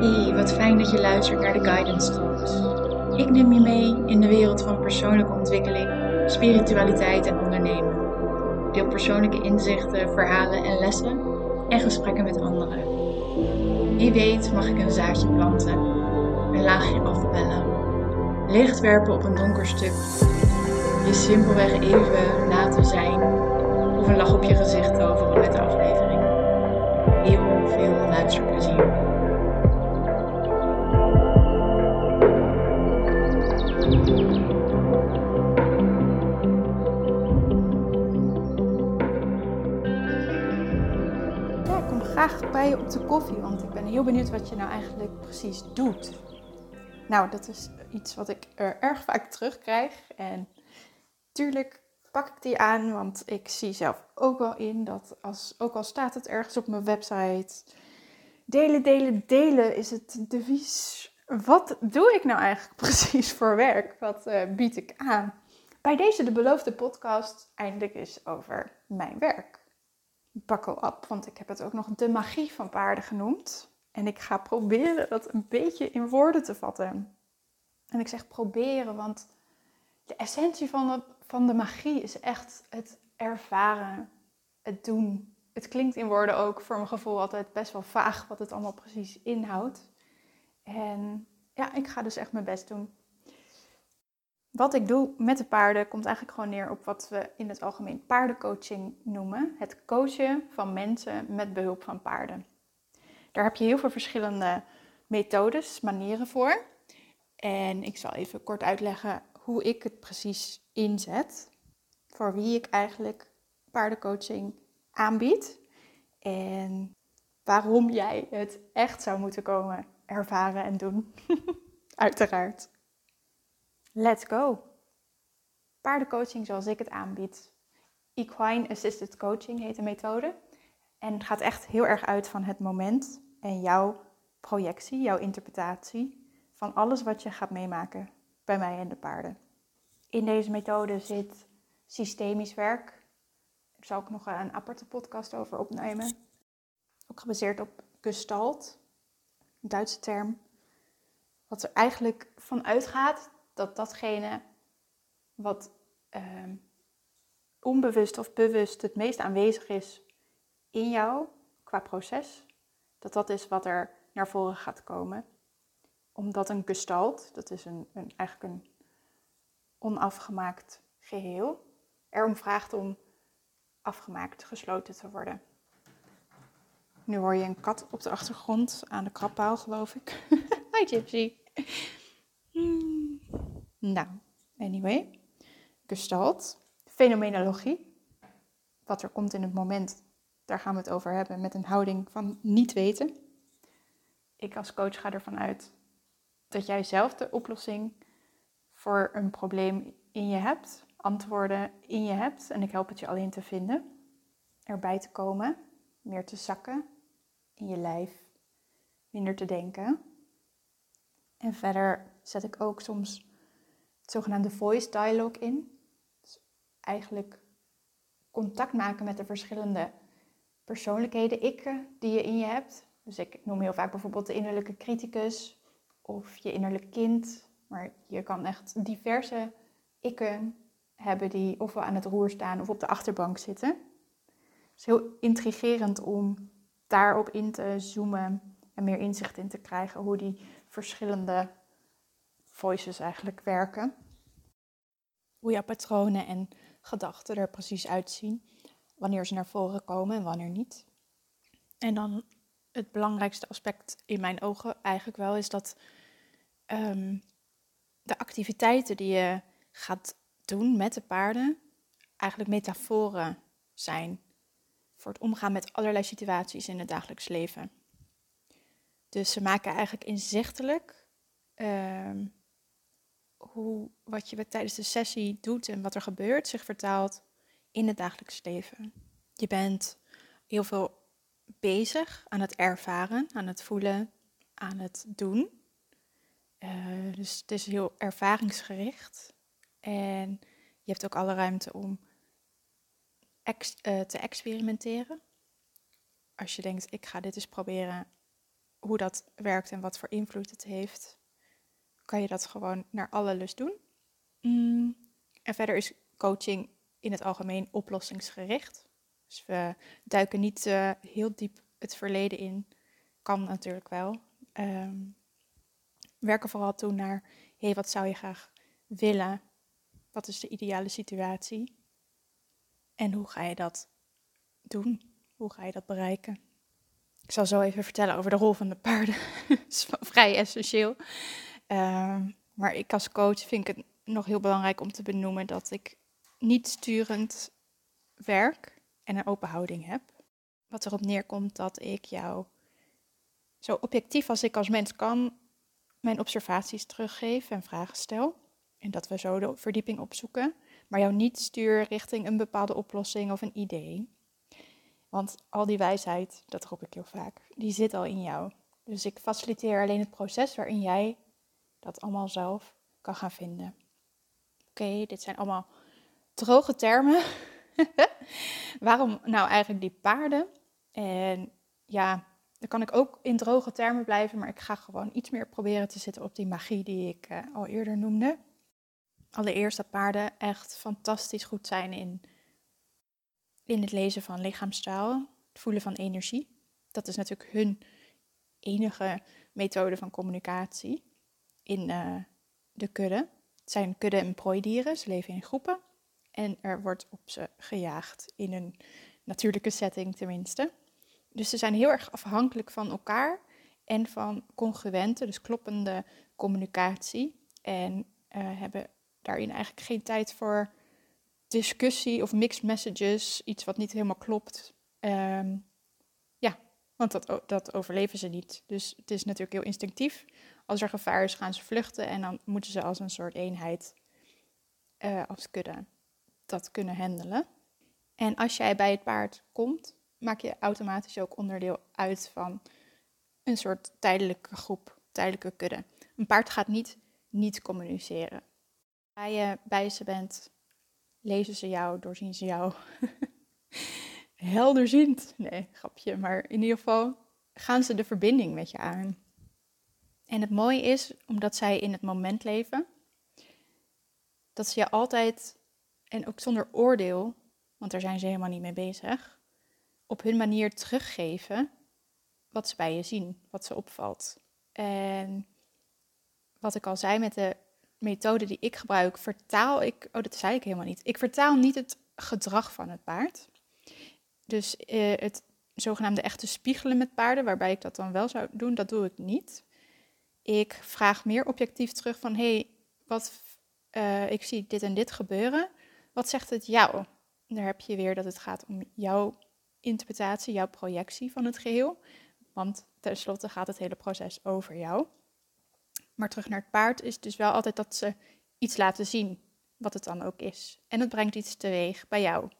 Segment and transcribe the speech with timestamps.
[0.00, 2.60] Hey, wat fijn dat je luistert naar de Guidance Talks.
[3.16, 5.88] Ik neem je mee in de wereld van persoonlijke ontwikkeling,
[6.26, 7.94] spiritualiteit en ondernemen.
[8.72, 11.20] Deel persoonlijke inzichten, verhalen en lessen
[11.68, 12.78] en gesprekken met anderen.
[13.96, 15.78] Wie weet mag ik een zaadje planten,
[16.52, 17.64] een laagje afbellen,
[18.48, 19.94] licht werpen op een donker stuk,
[21.06, 23.22] je simpelweg even laten zijn
[23.98, 26.20] of een lach op je gezicht toveren met de aflevering.
[27.22, 29.05] Heel veel luisterplezier.
[42.26, 45.62] Bij je op de koffie, want ik ben heel benieuwd wat je nou eigenlijk precies
[45.74, 46.20] doet.
[47.08, 49.92] Nou, dat is iets wat ik er erg vaak terugkrijg.
[50.16, 50.48] En
[51.32, 51.80] tuurlijk
[52.10, 55.84] pak ik die aan, want ik zie zelf ook wel in dat als, ook al
[55.84, 57.54] staat het ergens op mijn website,
[58.44, 61.10] delen, delen, delen is het devies.
[61.26, 63.96] Wat doe ik nou eigenlijk precies voor werk?
[64.00, 65.34] Wat uh, bied ik aan?
[65.80, 69.55] Bij deze de beloofde podcast eindelijk eens over mijn werk.
[70.44, 73.70] Buckle up, want ik heb het ook nog de magie van paarden genoemd.
[73.90, 77.16] En ik ga proberen dat een beetje in woorden te vatten.
[77.88, 79.28] En ik zeg proberen, want
[80.04, 84.10] de essentie van de, van de magie is echt het ervaren,
[84.62, 85.34] het doen.
[85.52, 88.74] Het klinkt in woorden ook voor mijn gevoel altijd best wel vaag wat het allemaal
[88.74, 89.90] precies inhoudt.
[90.62, 92.94] En ja, ik ga dus echt mijn best doen.
[94.56, 97.62] Wat ik doe met de paarden komt eigenlijk gewoon neer op wat we in het
[97.62, 99.54] algemeen paardencoaching noemen.
[99.58, 102.46] Het coachen van mensen met behulp van paarden.
[103.32, 104.62] Daar heb je heel veel verschillende
[105.06, 106.64] methodes, manieren voor.
[107.36, 111.50] En ik zal even kort uitleggen hoe ik het precies inzet.
[112.08, 113.30] Voor wie ik eigenlijk
[113.70, 114.54] paardencoaching
[114.90, 115.58] aanbied.
[116.18, 116.92] En
[117.44, 121.14] waarom jij het echt zou moeten komen ervaren en doen.
[121.94, 122.68] Uiteraard.
[123.98, 124.62] Let's go.
[125.80, 127.52] Paardencoaching zoals ik het aanbied.
[128.14, 130.34] Equine Assisted Coaching heet de methode.
[130.98, 134.00] En het gaat echt heel erg uit van het moment en jouw
[134.40, 138.10] projectie, jouw interpretatie van alles wat je gaat meemaken
[138.44, 139.38] bij mij en de paarden.
[140.08, 141.46] In deze methode zit
[141.86, 142.86] systemisch werk.
[143.76, 146.16] Daar zal ik nog een aparte podcast over opnemen.
[147.06, 148.78] Ook gebaseerd op Gestalt,
[149.62, 150.38] een Duitse term.
[151.46, 154.40] Wat er eigenlijk van uitgaat dat datgene
[155.34, 155.70] wat
[156.16, 156.22] uh,
[157.60, 160.02] onbewust of bewust het meest aanwezig is
[160.70, 161.26] in jou
[161.64, 162.46] qua proces,
[162.98, 165.24] dat dat is wat er naar voren gaat komen.
[166.12, 168.66] Omdat een gestalt, dat is een, een eigenlijk een
[169.78, 171.64] onafgemaakt geheel,
[172.08, 172.98] erom vraagt om
[173.82, 175.42] afgemaakt, gesloten te worden.
[177.04, 180.22] Nu hoor je een kat op de achtergrond aan de krabpaal, geloof ik.
[180.72, 181.32] Hi Gypsy.
[183.78, 184.06] Nou,
[184.58, 185.20] anyway.
[185.86, 186.64] Gestalt.
[186.84, 187.94] Fenomenologie.
[188.84, 190.04] Wat er komt in het moment,
[190.44, 193.16] daar gaan we het over hebben met een houding van niet weten.
[194.36, 195.72] Ik als coach ga ervan uit
[196.48, 197.92] dat jij zelf de oplossing
[198.72, 203.06] voor een probleem in je hebt, antwoorden in je hebt en ik help het je
[203.06, 203.98] alleen te vinden,
[204.62, 205.56] erbij te komen,
[206.00, 206.84] meer te zakken
[207.54, 208.24] in je lijf,
[209.10, 210.00] minder te denken.
[211.36, 213.26] En verder zet ik ook soms
[214.06, 215.78] het zogenaamde voice dialogue in.
[216.20, 216.40] Dus
[216.80, 217.38] eigenlijk
[218.30, 219.90] contact maken met de verschillende
[220.64, 222.86] persoonlijkheden, ikken die je in je hebt.
[223.02, 225.60] Dus ik noem heel vaak bijvoorbeeld de innerlijke criticus
[226.02, 227.48] of je innerlijk kind.
[227.66, 229.52] Maar je kan echt diverse
[230.00, 230.56] ikken
[230.94, 233.68] hebben die ofwel aan het roer staan of op de achterbank zitten.
[233.68, 236.50] Het is heel intrigerend om
[236.86, 241.48] daarop in te zoomen en meer inzicht in te krijgen hoe die verschillende
[242.56, 243.94] voices eigenlijk werken.
[245.38, 246.48] Hoe jouw patronen en
[246.80, 248.50] gedachten er precies uitzien,
[248.94, 250.86] wanneer ze naar voren komen en wanneer niet.
[251.78, 252.24] En dan
[252.70, 255.76] het belangrijkste aspect in mijn ogen eigenlijk wel is dat
[256.66, 257.22] um,
[258.02, 261.58] de activiteiten die je gaat doen met de paarden
[262.16, 263.38] eigenlijk metaforen
[263.74, 264.20] zijn
[264.96, 267.70] voor het omgaan met allerlei situaties in het dagelijks leven.
[269.08, 271.06] Dus ze maken eigenlijk inzichtelijk
[271.54, 272.34] um,
[273.52, 277.22] hoe wat je tijdens de sessie doet en wat er gebeurt zich vertaalt
[277.70, 278.92] in het dagelijks leven.
[279.34, 279.98] Je bent
[280.46, 280.98] heel veel
[281.44, 284.10] bezig aan het ervaren, aan het voelen,
[284.54, 285.60] aan het doen.
[286.58, 289.34] Uh, dus het is heel ervaringsgericht.
[289.80, 290.40] En
[290.82, 291.98] je hebt ook alle ruimte om
[293.42, 295.20] ex, uh, te experimenteren.
[296.34, 298.06] Als je denkt, ik ga dit eens proberen
[298.78, 301.18] hoe dat werkt en wat voor invloed het heeft,
[302.06, 303.72] kan je dat gewoon naar alle lust doen.
[304.40, 304.96] Mm,
[305.42, 306.70] en verder is coaching
[307.00, 308.86] in het algemeen oplossingsgericht.
[309.26, 309.74] Dus we
[310.04, 312.68] duiken niet uh, heel diep het verleden in.
[313.22, 314.20] Kan natuurlijk wel.
[314.52, 315.16] Um,
[316.18, 317.22] werken vooral toe naar,
[317.56, 318.52] hé, hey, wat zou je graag
[318.86, 319.40] willen?
[320.12, 321.76] Wat is de ideale situatie?
[322.94, 323.88] En hoe ga je dat
[324.62, 325.02] doen?
[325.36, 326.40] Hoe ga je dat bereiken?
[327.22, 329.14] Ik zal zo even vertellen over de rol van de paarden.
[329.48, 330.96] dat is vrij essentieel.
[331.66, 335.70] Um, maar ik als coach vind ik het nog heel belangrijk om te benoemen dat
[335.70, 335.96] ik
[336.38, 337.50] niet sturend
[338.14, 340.02] werk en een open houding heb.
[340.68, 342.44] Wat erop neerkomt dat ik jou
[343.58, 345.36] zo objectief als ik als mens kan
[346.00, 348.34] mijn observaties teruggeef en vragen stel.
[348.78, 350.54] En dat we zo de verdieping opzoeken,
[350.88, 354.08] maar jou niet stuur richting een bepaalde oplossing of een idee.
[355.08, 358.52] Want al die wijsheid, dat roep ik heel vaak, die zit al in jou.
[358.84, 361.16] Dus ik faciliteer alleen het proces waarin jij
[361.86, 363.74] dat allemaal zelf kan gaan vinden.
[364.68, 365.66] Oké, dit zijn allemaal
[366.34, 367.22] droge termen.
[368.80, 370.46] Waarom nou eigenlijk die paarden?
[370.92, 371.52] En
[371.84, 372.24] ja,
[372.58, 375.88] dan kan ik ook in droge termen blijven, maar ik ga gewoon iets meer proberen
[375.88, 378.38] te zitten op die magie die ik uh, al eerder noemde.
[379.30, 382.20] Allereerst dat paarden echt fantastisch goed zijn in,
[383.64, 386.60] in het lezen van lichaamstaal, het voelen van energie.
[386.90, 387.80] Dat is natuurlijk hun
[388.60, 389.22] enige
[389.52, 391.05] methode van communicatie
[391.66, 392.16] in uh,
[392.72, 393.28] de kudde.
[393.60, 395.80] Het zijn kudde- en prooidieren, ze leven in groepen.
[396.30, 398.76] En er wordt op ze gejaagd, in een
[399.24, 400.72] natuurlijke setting tenminste.
[401.32, 403.40] Dus ze zijn heel erg afhankelijk van elkaar
[403.84, 406.04] en van congruente, dus kloppende
[406.36, 407.40] communicatie.
[407.62, 408.04] En uh,
[408.60, 408.86] hebben
[409.22, 410.70] daarin eigenlijk geen tijd voor
[411.48, 414.74] discussie of mixed messages, iets wat niet helemaal klopt.
[415.00, 415.66] Um,
[416.38, 416.58] ja,
[416.96, 418.62] want dat, dat overleven ze niet.
[418.66, 420.24] Dus het is natuurlijk heel instinctief.
[420.66, 423.94] Als er gevaar is, gaan ze vluchten en dan moeten ze als een soort eenheid,
[425.04, 425.84] uh, als kudde,
[426.46, 427.46] dat kunnen handelen.
[428.14, 432.60] En als jij bij het paard komt, maak je automatisch ook onderdeel uit van
[433.42, 435.84] een soort tijdelijke groep, tijdelijke kudde.
[436.16, 436.98] Een paard gaat niet
[437.36, 438.42] niet communiceren.
[439.12, 440.50] Als je bij ze bent,
[441.20, 442.72] lezen ze jou, doorzien ze jou.
[444.34, 445.34] Helderziend.
[445.36, 446.16] Nee, grapje.
[446.16, 447.16] Maar in ieder geval
[447.54, 449.16] gaan ze de verbinding met je aan.
[450.26, 452.86] En het mooie is, omdat zij in het moment leven,
[454.52, 455.56] dat ze je altijd,
[456.08, 457.34] en ook zonder oordeel,
[457.76, 459.38] want daar zijn ze helemaal niet mee bezig,
[460.06, 461.70] op hun manier teruggeven
[462.50, 464.38] wat ze bij je zien, wat ze opvalt.
[464.72, 465.46] En
[466.58, 467.56] wat ik al zei met de
[467.98, 471.74] methode die ik gebruik, vertaal ik, oh dat zei ik helemaal niet, ik vertaal niet
[471.74, 473.48] het gedrag van het paard.
[474.44, 475.42] Dus eh, het
[475.74, 479.18] zogenaamde echte spiegelen met paarden, waarbij ik dat dan wel zou doen, dat doe ik
[479.18, 479.64] niet.
[480.46, 482.70] Ik vraag meer objectief terug van, hé, hey,
[483.06, 483.32] wat,
[483.92, 485.68] uh, ik zie dit en dit gebeuren.
[486.12, 487.04] Wat zegt het jou?
[487.48, 489.38] Daar heb je weer dat het gaat om jouw
[489.80, 491.98] interpretatie, jouw projectie van het geheel.
[492.52, 495.06] Want tenslotte gaat het hele proces over jou.
[496.14, 498.14] Maar terug naar het paard is dus wel altijd dat ze
[498.58, 499.40] iets laten zien,
[499.76, 500.80] wat het dan ook is.
[500.88, 502.50] En het brengt iets teweeg bij jou.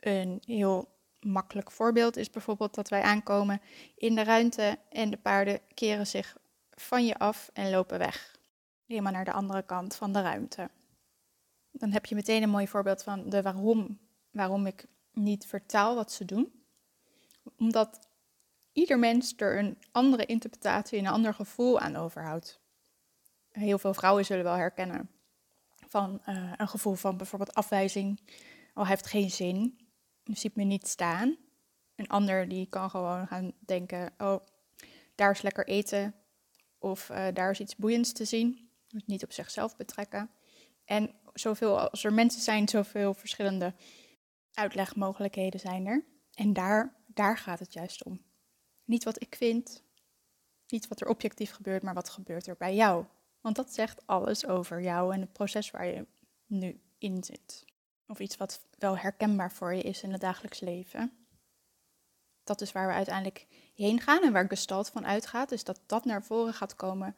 [0.00, 0.88] Een heel
[1.20, 3.60] makkelijk voorbeeld is bijvoorbeeld dat wij aankomen
[3.96, 6.36] in de ruimte en de paarden keren zich
[6.76, 8.38] van je af en lopen weg.
[8.86, 10.70] Helemaal naar de andere kant van de ruimte.
[11.70, 13.98] Dan heb je meteen een mooi voorbeeld van de waarom,
[14.30, 16.64] waarom ik niet vertaal wat ze doen.
[17.58, 18.08] Omdat
[18.72, 22.60] ieder mens er een andere interpretatie en een ander gevoel aan overhoudt.
[23.50, 25.10] Heel veel vrouwen zullen wel herkennen
[25.88, 28.20] van uh, een gevoel van bijvoorbeeld afwijzing.
[28.74, 29.78] Oh, hij heeft geen zin,
[30.22, 31.36] je ziet me niet staan.
[31.94, 34.46] Een ander die kan gewoon gaan denken, oh,
[35.14, 36.14] daar is lekker eten,
[36.90, 38.70] of uh, daar is iets boeiends te zien.
[39.06, 40.30] niet op zichzelf betrekken.
[40.84, 43.74] En zoveel als er mensen zijn, zoveel verschillende
[44.52, 46.04] uitlegmogelijkheden zijn er.
[46.34, 48.22] En daar, daar gaat het juist om.
[48.84, 49.82] Niet wat ik vind,
[50.68, 53.04] niet wat er objectief gebeurt, maar wat gebeurt er bij jou.
[53.40, 56.06] Want dat zegt alles over jou en het proces waar je
[56.46, 57.64] nu in zit.
[58.06, 61.25] Of iets wat wel herkenbaar voor je is in het dagelijks leven
[62.46, 65.48] dat is waar we uiteindelijk heen gaan en waar gestalt van uitgaat.
[65.48, 67.16] Dus dat dat naar voren gaat komen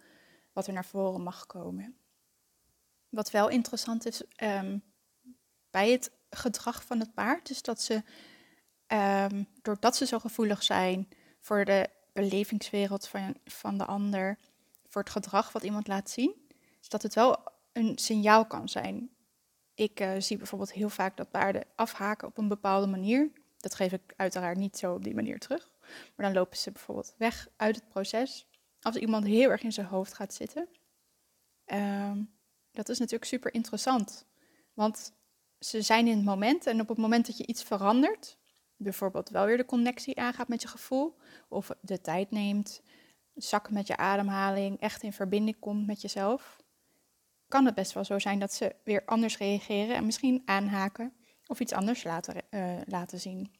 [0.52, 1.96] wat er naar voren mag komen.
[3.08, 4.82] Wat wel interessant is um,
[5.70, 8.02] bij het gedrag van het paard, is dat ze,
[8.86, 11.08] um, doordat ze zo gevoelig zijn
[11.40, 14.38] voor de belevingswereld van, van de ander,
[14.86, 16.34] voor het gedrag wat iemand laat zien,
[16.80, 17.36] is dat het wel
[17.72, 19.10] een signaal kan zijn.
[19.74, 23.92] Ik uh, zie bijvoorbeeld heel vaak dat paarden afhaken op een bepaalde manier dat geef
[23.92, 25.70] ik uiteraard niet zo op die manier terug.
[26.16, 28.46] Maar dan lopen ze bijvoorbeeld weg uit het proces.
[28.80, 30.68] Als iemand heel erg in zijn hoofd gaat zitten.
[31.64, 32.22] Ehm,
[32.72, 34.26] dat is natuurlijk super interessant.
[34.74, 35.12] Want
[35.58, 38.38] ze zijn in het moment en op het moment dat je iets verandert,
[38.76, 41.16] bijvoorbeeld wel weer de connectie aangaat met je gevoel,
[41.48, 42.82] of de tijd neemt,
[43.34, 46.56] zakken met je ademhaling, echt in verbinding komt met jezelf,
[47.48, 51.12] kan het best wel zo zijn dat ze weer anders reageren en misschien aanhaken
[51.48, 53.52] of iets anders laten, uh, laten zien.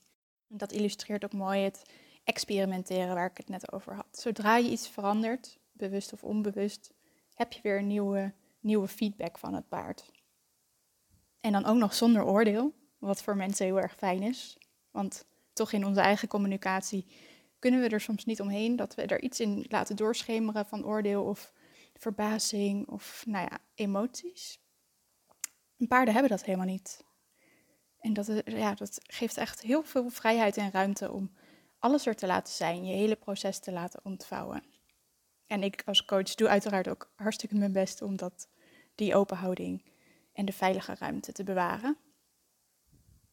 [0.47, 1.83] Dat illustreert ook mooi het
[2.25, 4.19] experimenteren waar ik het net over had.
[4.19, 6.93] Zodra je iets verandert, bewust of onbewust,
[7.35, 10.11] heb je weer nieuwe, nieuwe feedback van het paard.
[11.41, 14.59] En dan ook nog zonder oordeel, wat voor mensen heel erg fijn is.
[14.91, 17.07] Want toch in onze eigen communicatie
[17.59, 21.25] kunnen we er soms niet omheen dat we er iets in laten doorschemeren van oordeel
[21.25, 21.53] of
[21.95, 24.61] verbazing of nou ja, emoties.
[25.89, 27.07] paarden hebben dat helemaal niet.
[28.01, 31.31] En dat, ja, dat geeft echt heel veel vrijheid en ruimte om
[31.79, 34.63] alles er te laten zijn, je hele proces te laten ontvouwen.
[35.47, 38.49] En ik als coach doe uiteraard ook hartstikke mijn best om dat,
[38.95, 39.83] die open houding
[40.33, 41.97] en de veilige ruimte te bewaren.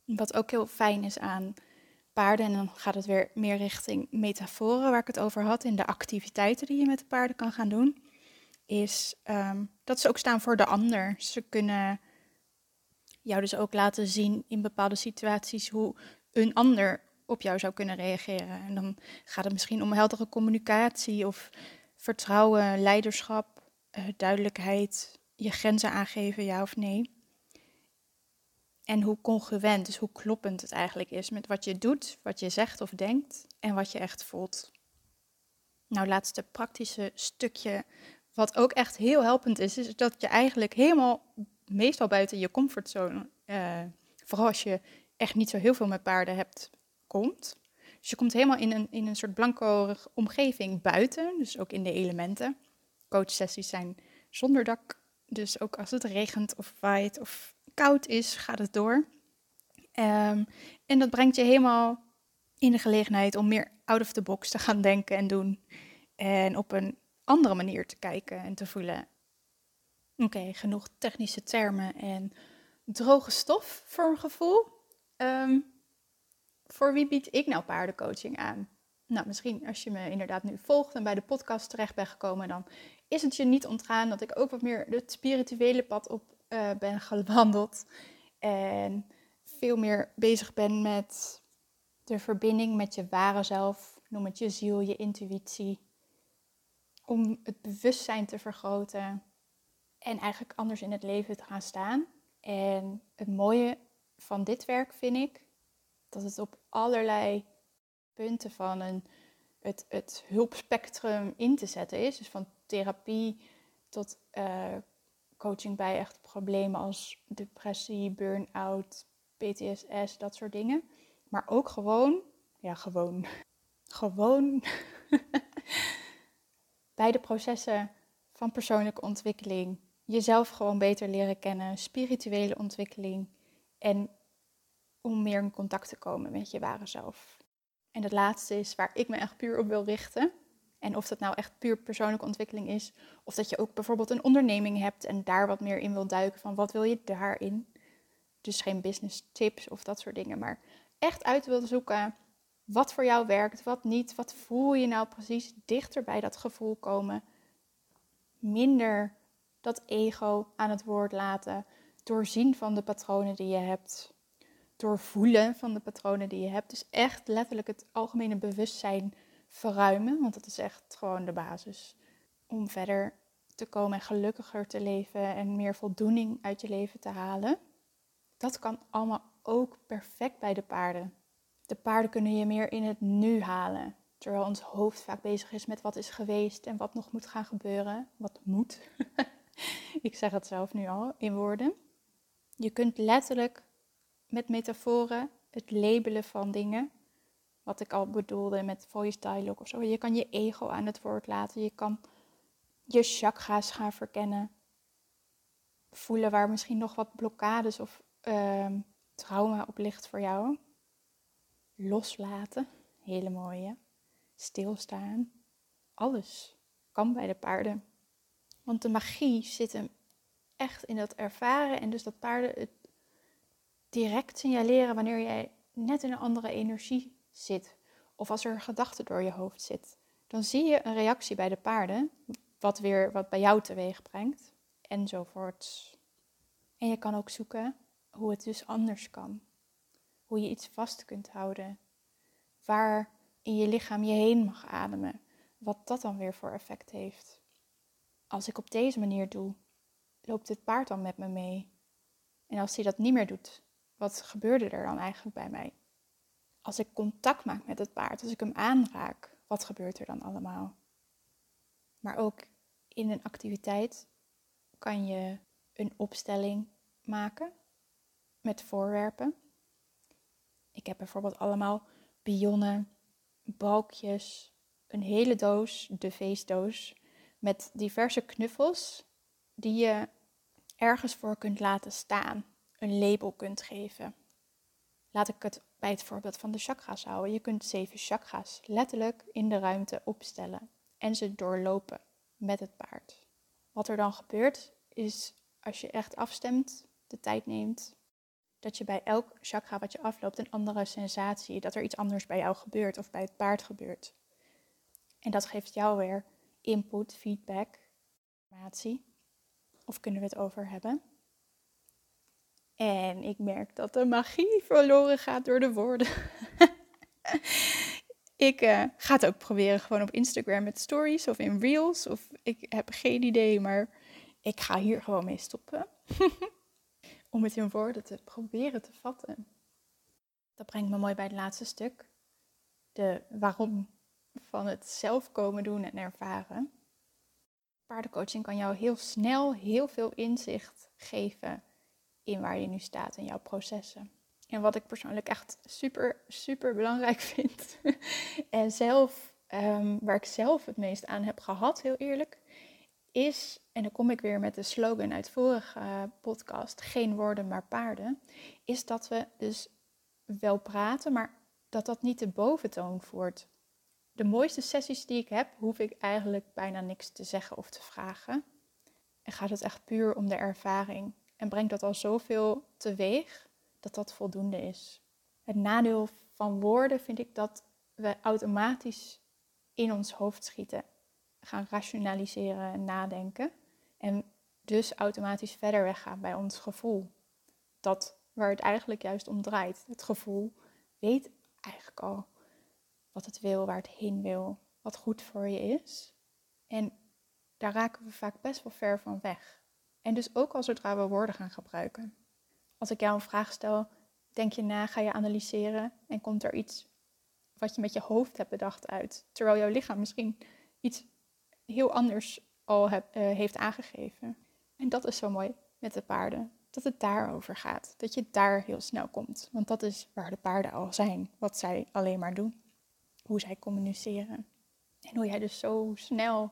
[0.06, 1.54] Wat ook heel fijn is aan
[2.14, 5.76] paarden, en dan gaat het weer meer richting metaforen waar ik het over had, in
[5.76, 8.04] de activiteiten die je met de paarden kan gaan doen,
[8.66, 11.16] is um, dat ze ook staan voor de ander.
[11.18, 12.00] Ze kunnen
[13.26, 15.96] jou dus ook laten zien in bepaalde situaties hoe
[16.32, 18.62] een ander op jou zou kunnen reageren.
[18.68, 21.50] En dan gaat het misschien om heldere communicatie of
[21.96, 23.64] vertrouwen, leiderschap,
[23.98, 27.14] uh, duidelijkheid, je grenzen aangeven, ja of nee.
[28.84, 32.50] En hoe congruent, dus hoe kloppend het eigenlijk is met wat je doet, wat je
[32.50, 34.72] zegt of denkt en wat je echt voelt.
[35.88, 37.86] Nou, laatste praktische stukje,
[38.34, 41.34] wat ook echt heel helpend is, is dat je eigenlijk helemaal,
[41.66, 43.82] meestal buiten je comfortzone, uh,
[44.26, 44.82] vooral als je
[45.18, 46.70] echt niet zo heel veel met paarden hebt,
[47.08, 47.58] komt.
[48.00, 51.84] Dus je komt helemaal in een, in een soort blanco omgeving buiten, dus ook in
[51.84, 52.58] de elementen.
[53.10, 53.98] Coachsessies zijn
[54.30, 59.06] zonder dak, dus ook als het regent of waait of koud is, gaat het door.
[59.92, 60.44] Ehm,
[60.86, 62.04] en dat brengt je helemaal
[62.58, 65.60] in de gelegenheid om meer out of the box te gaan denken en doen.
[66.16, 69.08] En op een andere manier te kijken en te voelen.
[70.18, 72.32] Oké, genoeg technische termen en
[72.84, 74.68] droge stof voor een gevoel.
[75.16, 75.60] Ehm,
[76.66, 78.70] voor wie bied ik nou paardencoaching aan?
[79.06, 82.48] Nou, misschien als je me inderdaad nu volgt en bij de podcast terecht bent gekomen,
[82.48, 82.66] dan
[83.08, 86.72] is het je niet ontgaan dat ik ook wat meer het spirituele pad op uh,
[86.80, 87.86] ben gewandeld.
[88.40, 89.08] En
[89.44, 91.42] veel meer bezig ben met
[92.04, 94.00] de verbinding met je ware zelf.
[94.10, 95.80] Noem het je ziel, je intuïtie.
[97.06, 99.24] Om het bewustzijn te vergroten.
[100.06, 102.06] En eigenlijk anders in het leven te gaan staan.
[102.40, 103.78] En het mooie
[104.18, 105.42] van dit werk vind ik
[106.10, 107.46] dat het op allerlei
[108.14, 109.06] punten van een,
[109.60, 112.18] het, het hulpspectrum in te zetten is.
[112.18, 113.42] Dus van therapie
[113.90, 114.76] tot uh,
[115.38, 119.06] coaching bij echt problemen als depressie, burn-out,
[119.38, 120.90] PTSS, dat soort dingen.
[121.30, 122.22] Maar ook gewoon,
[122.60, 123.26] ja, gewoon,
[124.00, 124.64] gewoon
[127.00, 127.92] bij de processen
[128.32, 133.30] van persoonlijke ontwikkeling, jezelf gewoon beter leren kennen, spirituele ontwikkeling
[133.78, 134.10] en
[135.02, 137.38] om meer in contact te komen met je ware zelf.
[137.92, 140.32] En het laatste is waar ik me echt puur op wil richten.
[140.80, 142.94] En of dat nou echt puur persoonlijke ontwikkeling is,
[143.24, 146.40] of dat je ook bijvoorbeeld een onderneming hebt en daar wat meer in wil duiken
[146.40, 147.68] van wat wil je daarin.
[148.42, 150.60] Dus geen business tips of dat soort dingen, maar
[151.00, 152.16] echt uit wil zoeken
[152.64, 156.76] wat voor jou werkt, wat niet, wat voel je nou precies, dichter bij dat gevoel
[156.76, 157.24] komen.
[158.40, 159.16] Minder
[159.66, 161.66] dat ego aan het woord laten,
[162.04, 164.14] doorzien van de patronen die je hebt,
[164.76, 166.70] doorvoelen van de patronen die je hebt.
[166.70, 169.14] Dus echt letterlijk het algemene bewustzijn
[169.48, 171.96] verruimen, want dat is echt gewoon de basis
[172.48, 173.14] om verder
[173.56, 177.58] te komen en gelukkiger te leven en meer voldoening uit je leven te halen.
[178.38, 181.14] Dat kan allemaal ook perfect bij de paarden.
[181.66, 185.66] De paarden kunnen je meer in het nu halen, terwijl ons hoofd vaak bezig is
[185.66, 188.10] met wat is geweest en wat nog moet gaan gebeuren.
[188.18, 188.80] Wat moet.
[190.02, 191.74] Ik zeg het zelf nu al in woorden.
[192.56, 193.64] Je kunt letterlijk
[194.26, 196.92] met metaforen het labelen van dingen
[197.64, 199.82] wat ik al bedoelde met voice dialogue of zo.
[199.82, 201.62] Je kan je ego aan het woord laten.
[201.62, 202.00] Je kan
[202.84, 204.52] je chakra's gaan verkennen.
[205.92, 208.72] Voelen waar misschien nog wat blokkades of uh,
[209.16, 210.58] trauma op ligt voor jou.
[211.76, 212.68] Loslaten.
[213.02, 213.78] Hele mooie.
[214.36, 215.32] Stilstaan.
[215.94, 216.58] Alles
[216.92, 217.84] kan bij de paarden.
[218.66, 219.90] Want de magie zit hem
[220.56, 221.82] echt in dat ervaren.
[221.82, 222.70] En dus dat paarden het
[223.90, 227.76] direct signaleren wanneer jij net in een andere energie zit.
[228.16, 231.50] of als er een gedachte door je hoofd zit, dan zie je een reactie bij
[231.50, 232.12] de paarden,
[232.60, 235.98] wat weer wat bij jou teweeg brengt, enzovoorts.
[236.78, 237.76] En je kan ook zoeken
[238.10, 239.42] hoe het dus anders kan.
[240.26, 241.80] Hoe je iets vast kunt houden.
[242.66, 243.10] Waar
[243.42, 245.22] in je lichaam je heen mag ademen.
[245.58, 247.40] Wat dat dan weer voor effect heeft.
[248.28, 249.56] Als ik op deze manier doe,
[250.22, 251.74] loopt het paard dan met me mee?
[252.48, 253.64] En als hij dat niet meer doet,
[253.96, 255.74] wat gebeurde er dan eigenlijk bij mij?
[256.62, 260.22] Als ik contact maak met het paard, als ik hem aanraak, wat gebeurt er dan
[260.22, 260.76] allemaal?
[262.00, 262.40] Maar ook
[262.88, 264.08] in een activiteit
[264.78, 265.40] kan je
[265.74, 266.68] een opstelling
[267.02, 267.54] maken
[268.42, 269.36] met voorwerpen.
[270.72, 271.88] Ik heb bijvoorbeeld allemaal
[272.24, 272.98] pionnen,
[273.44, 274.54] balkjes,
[274.88, 276.96] een hele doos, de feestdoos,
[277.46, 279.04] met diverse knuffels
[279.54, 280.10] die je
[280.76, 282.46] ergens voor kunt laten staan,
[282.80, 284.16] een label kunt geven.
[285.12, 287.34] Laat ik het bij het voorbeeld van de chakra's houden.
[287.34, 292.02] Je kunt zeven chakra's letterlijk in de ruimte opstellen en ze doorlopen
[292.36, 293.28] met het paard.
[293.72, 297.96] Wat er dan gebeurt is als je echt afstemt, de tijd neemt,
[298.60, 302.26] dat je bij elk chakra wat je afloopt een andere sensatie, dat er iets anders
[302.26, 304.14] bij jou gebeurt of bij het paard gebeurt.
[305.20, 306.26] En dat geeft jou weer
[306.66, 307.80] input, feedback,
[308.42, 309.06] informatie.
[309.86, 311.02] Of kunnen we het over hebben?
[312.76, 316.08] En ik merk dat de magie verloren gaat door de woorden.
[318.50, 322.08] ik uh, ga het ook proberen gewoon op Instagram met stories of in reels.
[322.08, 323.90] Of ik heb geen idee, maar
[324.42, 325.88] ik ga hier gewoon mee stoppen.
[327.30, 329.48] Om het in woorden te proberen te vatten.
[330.56, 332.10] Dat brengt me mooi bij het laatste stuk.
[332.92, 333.95] De waarom
[334.44, 336.72] van het zelf komen doen en ervaren.
[337.86, 341.64] Paardencoaching kan jou heel snel heel veel inzicht geven
[342.24, 344.12] in waar je nu staat in jouw processen.
[344.48, 347.78] En wat ik persoonlijk echt super, super belangrijk vind.
[348.50, 352.40] en zelf, um, waar ik zelf het meest aan heb gehad, heel eerlijk,
[353.12, 357.68] is, en dan kom ik weer met de slogan uit vorige podcast, geen woorden maar
[357.68, 358.20] paarden,
[358.66, 359.70] is dat we dus
[360.26, 361.38] wel praten, maar
[361.70, 363.48] dat dat niet de boventoon voert.
[364.16, 367.82] De mooiste sessies die ik heb, hoef ik eigenlijk bijna niks te zeggen of te
[367.82, 368.44] vragen.
[369.22, 371.14] En gaat het echt puur om de ervaring.
[371.36, 373.48] En brengt dat al zoveel teweeg
[373.80, 375.02] dat dat voldoende is.
[375.44, 377.64] Het nadeel van woorden vind ik dat
[377.96, 379.22] we automatisch
[379.74, 380.84] in ons hoofd schieten,
[381.40, 383.52] gaan rationaliseren en nadenken.
[383.98, 387.12] En dus automatisch verder weggaan bij ons gevoel.
[387.80, 389.86] Dat waar het eigenlijk juist om draait.
[389.88, 390.54] Het gevoel
[391.00, 391.30] weet
[391.62, 392.28] eigenlijk al
[393.16, 396.14] wat het wil, waar het heen wil, wat goed voor je is.
[396.68, 396.94] En
[397.58, 399.64] daar raken we vaak best wel ver van weg.
[400.02, 402.16] En dus ook al zodra we woorden gaan gebruiken.
[402.78, 403.88] Als ik jou een vraag stel,
[404.34, 406.88] denk je na, ga je analyseren en komt er iets
[407.58, 409.26] wat je met je hoofd hebt bedacht uit.
[409.32, 410.38] Terwijl jouw lichaam misschien
[410.80, 411.06] iets
[411.66, 414.38] heel anders al uh, heeft aangegeven.
[414.76, 416.52] En dat is zo mooi met de paarden.
[416.70, 417.94] Dat het daarover gaat.
[417.98, 419.50] Dat je daar heel snel komt.
[419.52, 421.32] Want dat is waar de paarden al zijn.
[421.38, 422.64] Wat zij alleen maar doen
[423.26, 424.48] hoe zij communiceren.
[425.02, 426.52] En hoe jij dus zo snel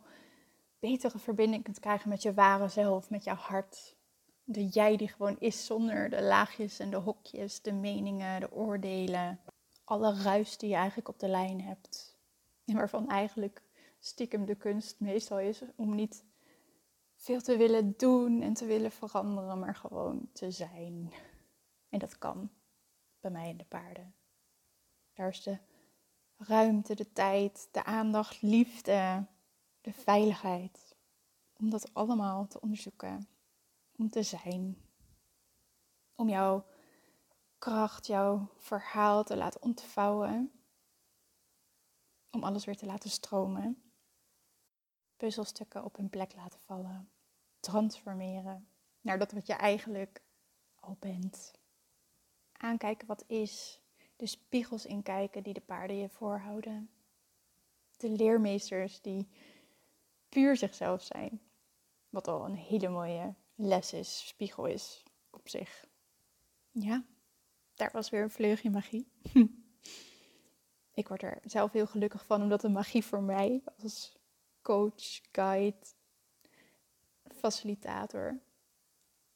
[0.79, 3.95] betere verbinding kunt krijgen met je ware zelf, met jouw hart.
[4.43, 9.39] De jij die gewoon is zonder de laagjes en de hokjes, de meningen, de oordelen.
[9.83, 12.17] Alle ruis die je eigenlijk op de lijn hebt.
[12.65, 13.61] En waarvan eigenlijk
[13.99, 16.25] stiekem de kunst meestal is om niet
[17.15, 21.13] veel te willen doen en te willen veranderen, maar gewoon te zijn.
[21.89, 22.51] En dat kan
[23.19, 24.15] bij mij in de paarden.
[25.13, 25.57] Daar is de
[26.37, 29.25] ruimte, de tijd, de aandacht, liefde,
[29.81, 30.95] de veiligheid.
[31.53, 33.27] Om dat allemaal te onderzoeken.
[33.95, 34.77] Om te zijn.
[36.15, 36.65] Om jouw
[37.57, 40.51] kracht, jouw verhaal te laten ontvouwen.
[42.31, 43.91] Om alles weer te laten stromen.
[45.17, 47.09] Puzzelstukken op hun plek laten vallen.
[47.59, 48.67] Transformeren
[49.01, 50.21] naar dat wat je eigenlijk
[50.75, 51.51] al bent.
[52.51, 53.81] Aankijken wat is
[54.23, 56.89] de spiegels inkijken die de paarden je voorhouden.
[57.97, 59.27] De leermeesters die
[60.29, 61.41] puur zichzelf zijn.
[62.09, 65.85] Wat al een hele mooie les is, spiegel is op zich.
[66.71, 67.05] Ja,
[67.73, 69.07] daar was weer een vleugje magie.
[70.93, 74.17] Ik word er zelf heel gelukkig van, omdat de magie voor mij als
[74.61, 75.77] coach, guide,
[77.27, 78.39] facilitator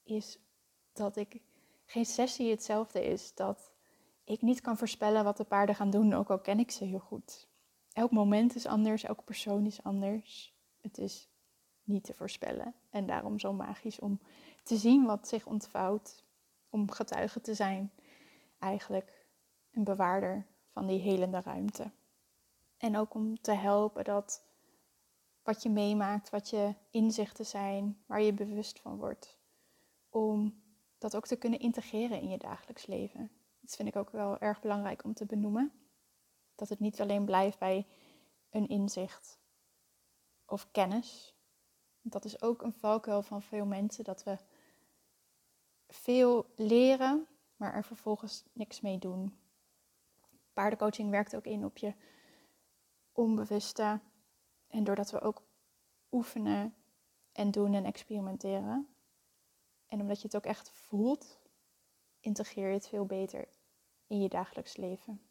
[0.03, 0.39] is
[0.93, 1.41] dat ik
[1.85, 3.33] geen sessie hetzelfde is.
[3.33, 3.75] Dat
[4.27, 6.99] ik niet kan voorspellen wat de paarden gaan doen, ook al ken ik ze heel
[6.99, 7.47] goed.
[7.93, 10.55] Elk moment is anders, elke persoon is anders.
[10.81, 11.29] Het is
[11.83, 14.19] niet te voorspellen en daarom zo magisch om
[14.63, 16.23] te zien wat zich ontvouwt,
[16.69, 17.91] om getuige te zijn,
[18.59, 19.25] eigenlijk
[19.71, 21.91] een bewaarder van die helende ruimte.
[22.77, 24.45] En ook om te helpen dat
[25.43, 29.37] wat je meemaakt, wat je inzichten zijn, waar je bewust van wordt,
[30.09, 30.61] om
[30.97, 33.31] dat ook te kunnen integreren in je dagelijks leven.
[33.67, 35.71] Dat vind ik ook wel erg belangrijk om te benoemen.
[36.55, 37.87] Dat het niet alleen blijft bij
[38.49, 39.39] een inzicht
[40.45, 41.35] of kennis.
[42.01, 44.37] Dat is ook een valkuil van veel mensen, dat we
[45.87, 49.37] veel leren, maar er vervolgens niks mee doen.
[50.53, 51.93] Paardencoaching werkt ook in op je
[53.11, 53.99] onbewuste.
[54.67, 55.41] En doordat we ook
[56.11, 56.75] oefenen
[57.31, 58.87] en doen en experimenteren.
[59.87, 61.39] En omdat je het ook echt voelt,
[62.19, 63.47] integreer je het veel beter
[64.07, 65.21] in je dagelijks leven.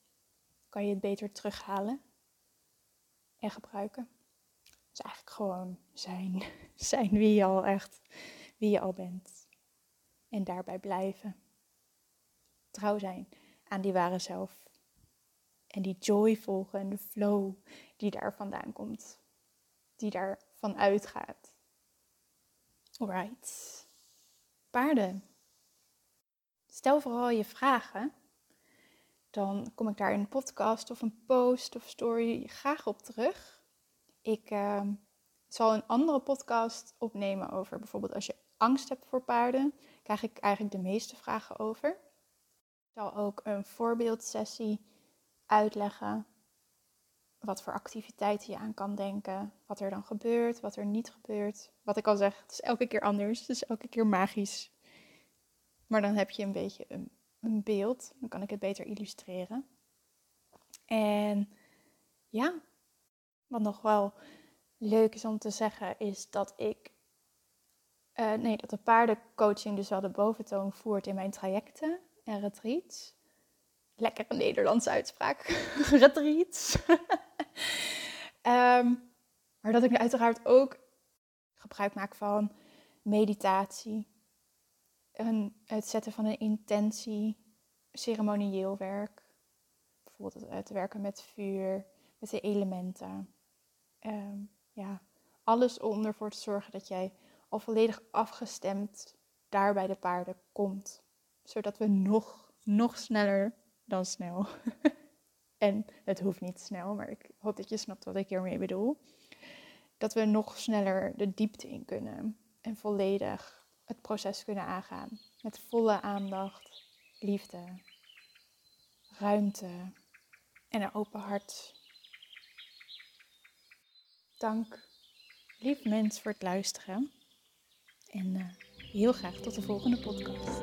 [0.69, 2.03] Kan je het beter terughalen
[3.37, 4.09] en gebruiken.
[4.91, 6.43] Dus eigenlijk gewoon zijn.
[6.75, 8.01] Zijn wie je al echt,
[8.57, 9.49] wie je al bent.
[10.29, 11.37] En daarbij blijven.
[12.71, 13.29] Trouw zijn
[13.65, 14.65] aan die ware zelf.
[15.67, 17.55] En die joy volgen en de flow
[17.97, 19.21] die daar vandaan komt.
[19.97, 21.57] Die daarvan uitgaat.
[22.97, 23.89] Alright.
[24.71, 25.25] Paarden.
[26.67, 28.15] Stel vooral je vragen.
[29.37, 33.63] Dan kom ik daar in een podcast of een post of story graag op terug.
[34.23, 34.81] Ik uh,
[35.49, 39.75] zal een andere podcast opnemen over bijvoorbeeld als je angst hebt voor paarden.
[40.03, 41.91] Krijg ik eigenlijk de meeste vragen over.
[41.91, 44.81] Ik zal ook een voorbeeldsessie
[45.47, 46.27] uitleggen
[47.39, 51.73] wat voor activiteiten je aan kan denken, wat er dan gebeurt, wat er niet gebeurt.
[51.83, 54.73] Wat ik al zeg, het is elke keer anders, het is elke keer magisch.
[55.87, 57.11] Maar dan heb je een beetje een,
[57.47, 59.67] een beeld, dan kan ik het beter illustreren.
[60.87, 61.49] En
[62.29, 62.55] ja,
[63.47, 64.13] wat nog wel
[64.77, 66.95] leuk is om te zeggen, is dat ik.
[68.15, 73.15] Uh, nee, dat de paardencoaching dus wel de boventoon voert in mijn trajecten en retreats.
[73.95, 75.43] Lekkere Nederlandse uitspraak.
[75.91, 76.77] retreats.
[78.43, 79.13] um,
[79.61, 80.79] maar dat ik uiteraard ook
[81.55, 82.53] gebruik maak van
[83.03, 84.16] meditatie.
[85.65, 87.37] Het zetten van een intentie.
[87.93, 89.23] Ceremonieel werk.
[90.05, 91.87] Bijvoorbeeld het werken met vuur,
[92.19, 93.35] met de elementen.
[93.99, 94.39] Ehm,
[94.73, 95.03] ja,
[95.45, 97.13] alles om ervoor te zorgen dat jij
[97.49, 99.17] al volledig afgestemd
[99.49, 101.03] daar bij de paarden komt.
[101.43, 104.47] Zodat we nog, nog sneller dan snel.
[105.59, 109.01] en het hoeft niet snel, maar ik hoop dat je snapt wat ik hiermee bedoel.
[109.99, 115.21] Dat we nog sneller de diepte in kunnen en volledig het proces kunnen aangaan.
[115.43, 116.83] Met volle aandacht,
[117.19, 117.81] liefde,
[119.19, 119.93] ruimte
[120.69, 121.75] en een open hart.
[124.39, 124.89] Dank,
[125.59, 127.13] lief mens, voor het luisteren.
[128.07, 128.49] En uh,
[128.93, 130.61] heel graag tot de volgende podcast.